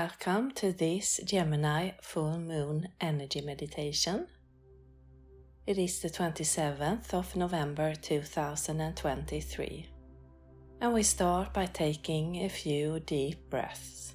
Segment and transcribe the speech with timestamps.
[0.00, 4.28] Welcome to this Gemini full moon energy meditation.
[5.66, 9.86] It is the 27th of November 2023,
[10.80, 14.14] and we start by taking a few deep breaths.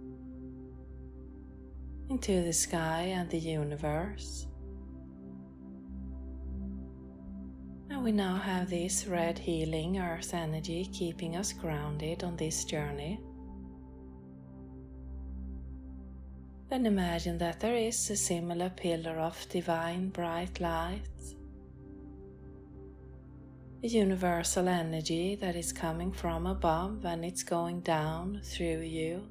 [2.11, 4.45] into the sky and the universe.
[7.89, 13.21] And we now have this red healing earth energy keeping us grounded on this journey.
[16.69, 21.07] Then imagine that there is a similar pillar of divine bright light,
[23.83, 29.30] a universal energy that is coming from above and it's going down through you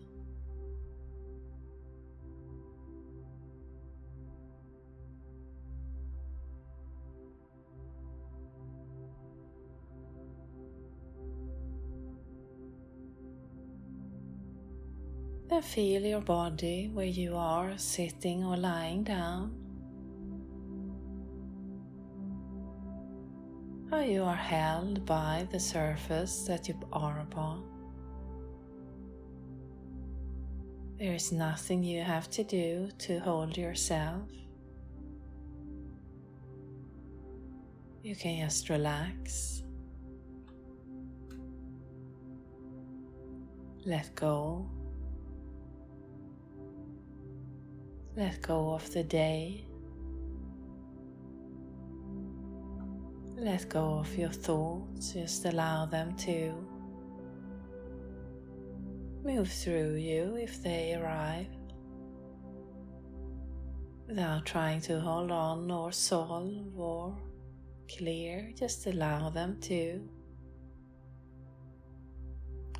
[15.61, 19.53] Then feel your body where you are sitting or lying down.
[23.91, 27.63] How you are held by the surface that you are upon.
[30.97, 34.29] There is nothing you have to do to hold yourself.
[38.01, 39.61] You can just relax.
[43.85, 44.67] Let go.
[48.15, 49.65] Let go of the day.
[53.37, 56.53] Let go of your thoughts, just allow them to
[59.23, 61.47] move through you if they arrive.
[64.07, 67.17] Without trying to hold on or solve or
[67.97, 70.05] clear, just allow them to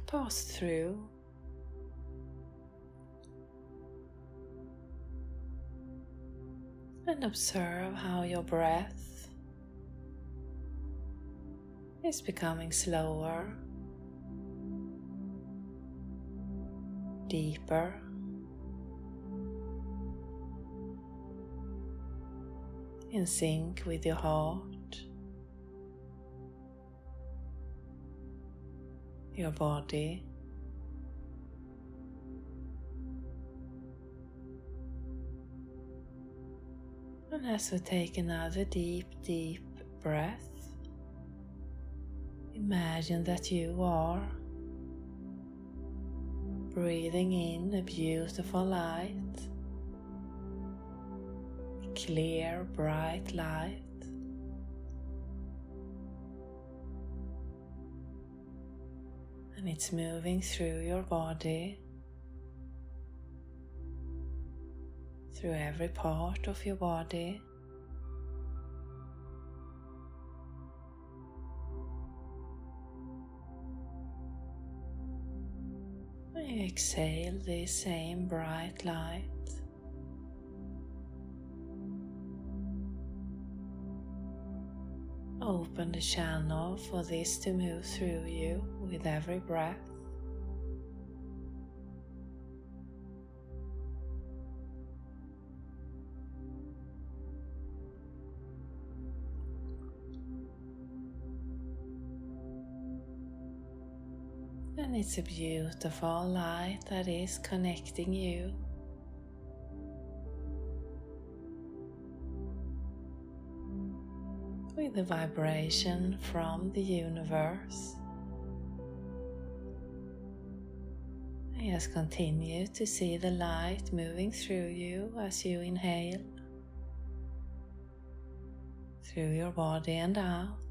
[0.08, 1.08] pass through
[7.08, 9.30] and observe how your breath
[12.04, 13.54] is becoming slower,
[17.28, 17.94] deeper.
[23.12, 25.02] In sync with your heart,
[29.36, 30.24] your body.
[37.44, 39.64] And as we take another deep, deep
[40.04, 40.48] breath,
[42.54, 44.22] imagine that you are
[46.72, 49.48] breathing in a beautiful light,
[51.96, 53.82] clear, bright light.
[59.58, 61.80] And it's moving through your body
[65.42, 67.42] through every part of your body.
[76.36, 79.30] You exhale the same bright light.
[85.42, 89.91] Open the channel for this to move through you with every breath.
[105.02, 108.54] It's a beautiful light that is connecting you
[114.76, 117.96] with the vibration from the universe.
[121.60, 126.22] Just continue to see the light moving through you as you inhale
[129.04, 130.71] through your body and out.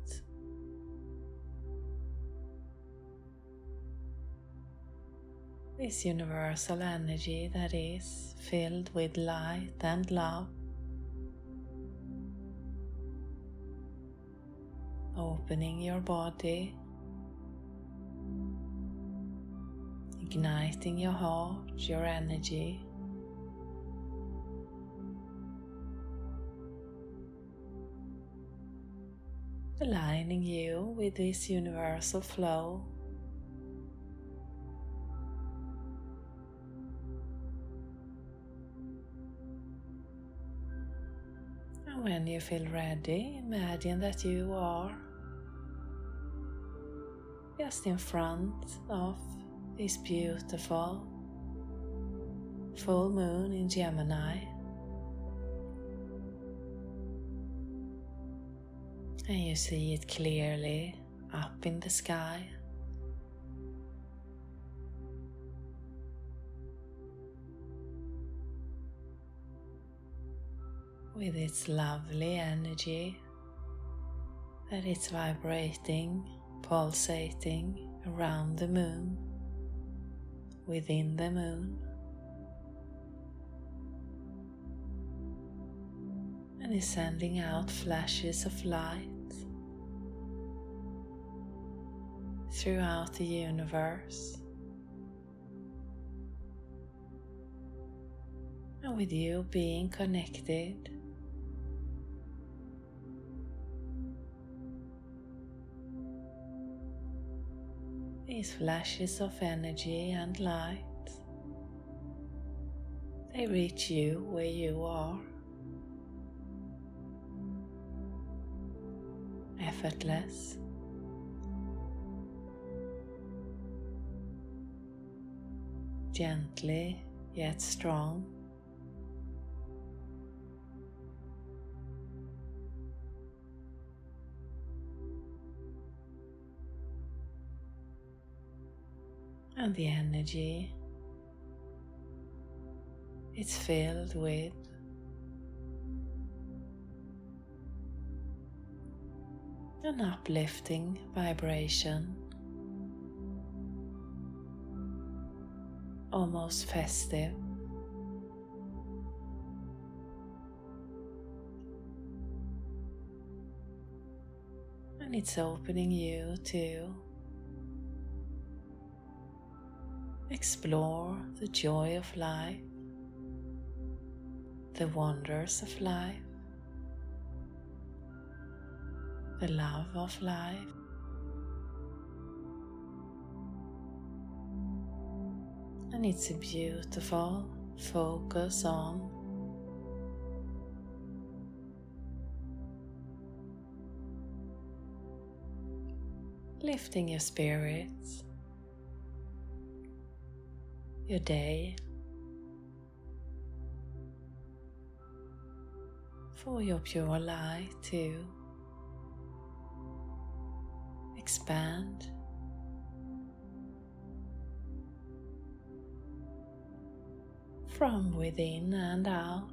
[5.81, 10.47] This universal energy that is filled with light and love.
[15.17, 16.75] Opening your body,
[20.21, 22.85] igniting your heart, your energy.
[29.81, 32.85] aligning you with this universal flow.
[42.02, 44.91] When you feel ready, imagine that you are
[47.58, 49.19] just in front of
[49.76, 51.06] this beautiful
[52.76, 54.38] full moon in Gemini.
[59.29, 60.93] and you see it clearly
[61.32, 62.44] up in the sky.
[71.20, 73.20] With its lovely energy
[74.70, 76.26] that it's vibrating,
[76.62, 79.19] pulsating around the moon,
[80.67, 81.78] within the moon.
[86.62, 89.34] and is sending out flashes of light
[92.50, 94.38] throughout the universe.
[98.82, 101.00] And with you being connected,
[108.31, 110.85] these flashes of energy and light,
[113.35, 115.19] they reach you where you are.
[119.61, 120.56] Effortless.
[126.12, 127.03] gently
[127.35, 128.40] yet strong.
[139.62, 140.75] And the energy
[143.35, 144.55] it's filled with
[149.85, 152.17] an uplifting vibration.
[156.13, 157.33] almost festive.
[165.01, 166.95] And it's opening you to
[170.31, 172.60] explore the joy of life,
[174.75, 176.22] the wonders of life,
[179.41, 180.67] the love of life.
[185.93, 187.44] and it's a beautiful
[187.77, 189.10] focus on
[196.63, 198.25] lifting your spirits,
[201.10, 201.74] your day,
[206.34, 208.14] for your pure light to
[211.19, 212.06] expand
[217.67, 219.50] from within and out.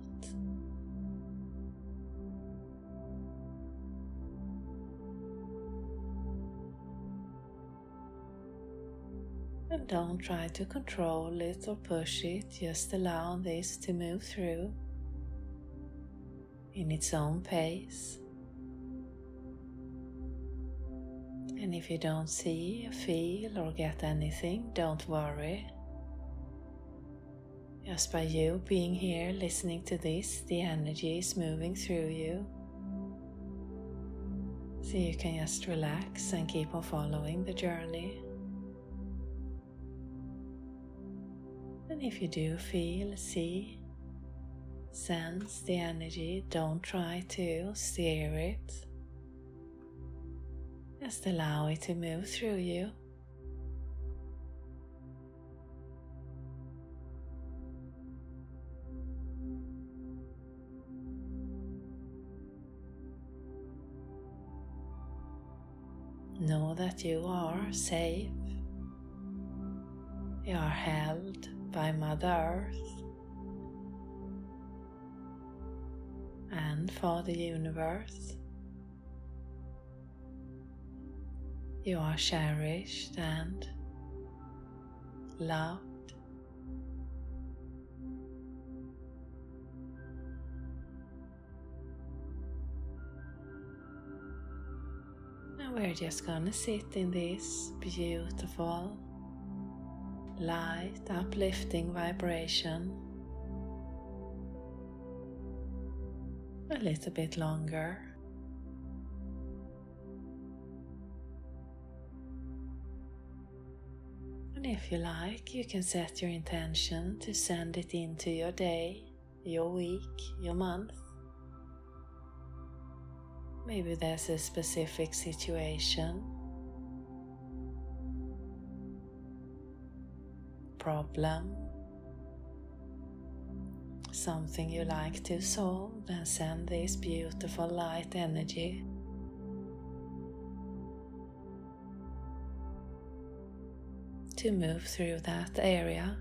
[9.69, 14.73] And don't try to control it or push it, just allow this to move through
[16.73, 18.19] in its own pace.
[21.59, 25.67] And if you don't see, feel, or get anything, don't worry.
[27.85, 32.45] Just by you being here listening to this, the energy is moving through you.
[34.81, 38.21] So you can just relax and keep on following the journey.
[41.89, 43.79] And if you do feel, see,
[44.91, 48.85] sense the energy, don't try to steer it.
[51.01, 52.91] Just allow it to move through you.
[66.39, 68.29] Know that you are safe.
[70.47, 73.03] You are held by Mother Earth
[76.49, 78.37] and for the universe.
[81.83, 83.67] You are cherished and
[85.37, 86.13] loved.
[95.59, 98.97] And we're just gonna sit in this beautiful,
[100.39, 102.91] light, uplifting vibration
[106.71, 107.97] a little bit longer.
[114.55, 119.03] And if you like, you can set your intention to send it into your day,
[119.43, 120.01] your week,
[120.41, 120.91] your month.
[123.65, 126.23] Maybe there's a specific situation,
[130.87, 131.53] problem,
[134.13, 138.85] something you like to solve, then send this beautiful light energy.
[144.37, 146.15] To move through that area.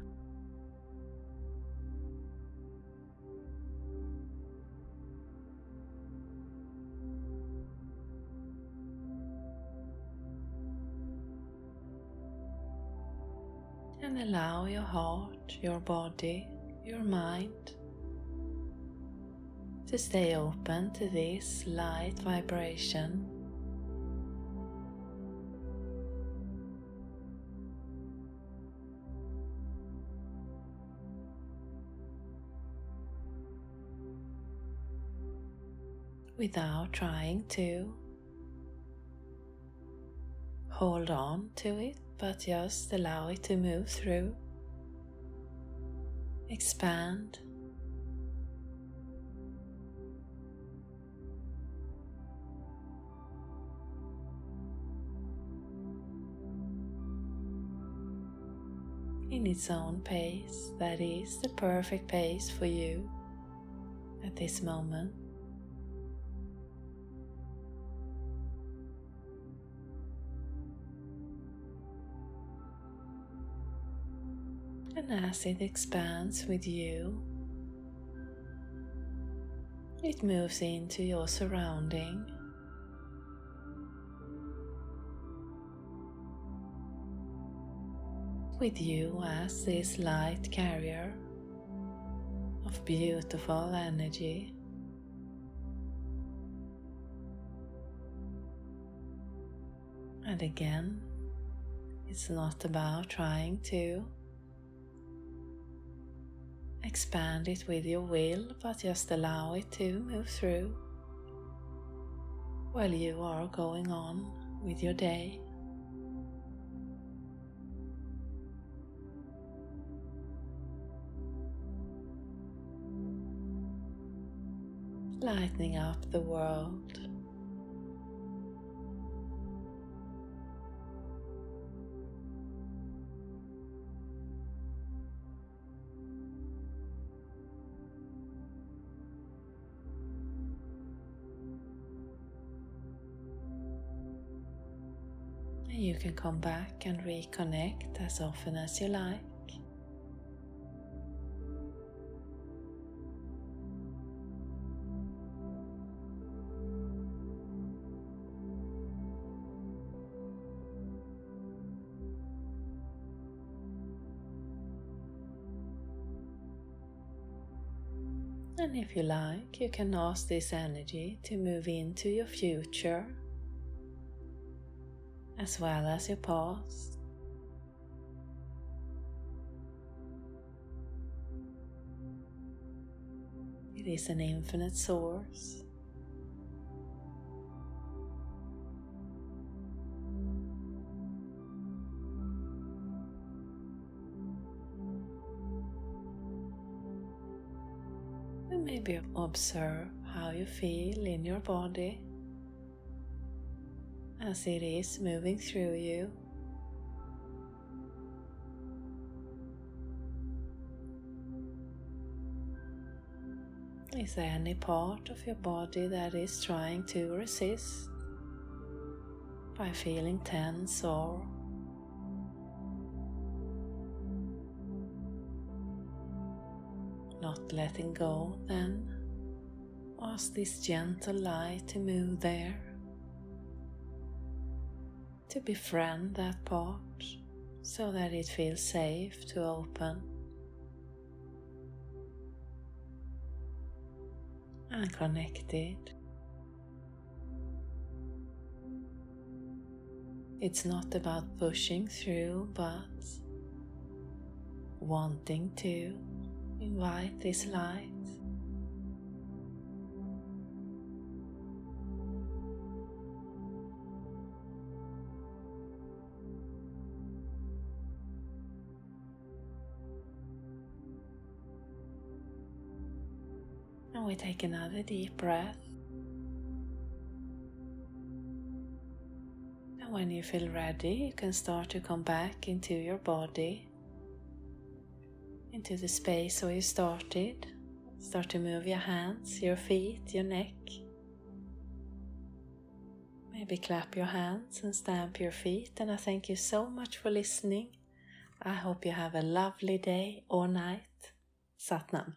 [14.36, 16.46] Allow your heart, your body,
[16.84, 17.72] your mind
[19.86, 23.26] to stay open to this light vibration.
[36.36, 37.94] Without trying to
[40.76, 44.36] hold on to it, but just allow it to move through,
[46.50, 47.38] expand.
[59.28, 63.10] in its own pace that is the perfect pace for you
[64.24, 65.12] at this moment.
[75.08, 77.22] As it expands with you,
[80.02, 82.26] it moves into your surrounding.
[88.58, 91.14] With you as this light carrier
[92.64, 94.52] of beautiful energy.
[100.26, 101.00] And again,
[102.08, 104.04] it's not about trying to
[106.86, 110.74] expand it with your will, but just allow it to move through
[112.72, 114.30] while you are going on
[114.62, 115.40] with your day.
[125.20, 127.05] Lightening up the world.
[145.76, 149.20] And you can come back and reconnect as often as you like.
[168.58, 173.06] And if you like, you can ask this energy to move into your future
[175.38, 176.98] as well as your past.
[183.74, 185.62] It is an infinite source.
[198.50, 202.00] Maybe observe how you feel in your body
[204.20, 206.10] as it is moving through you.
[213.96, 217.88] Is there any part of your body that is trying to resist?
[219.56, 221.22] by feeling tense or
[227.22, 228.86] not letting go, then
[230.02, 232.54] ask this gentle light to move there,
[235.28, 236.80] to befriend that part
[237.62, 240.02] so that it feels safe to open.
[244.70, 245.76] And connected.
[250.40, 252.74] It's not about pushing through, but
[254.80, 255.94] wanting to
[256.60, 257.95] invite this light.
[274.06, 275.58] We take another deep breath.
[279.80, 283.68] And when you feel ready, you can start to come back into your body,
[285.52, 287.46] into the space where you started.
[287.98, 290.54] Start to move your hands, your feet, your neck.
[293.32, 295.72] Maybe clap your hands and stamp your feet.
[295.80, 297.68] And I thank you so much for listening.
[298.40, 301.12] I hope you have a lovely day or night.
[301.58, 302.16] Satnam.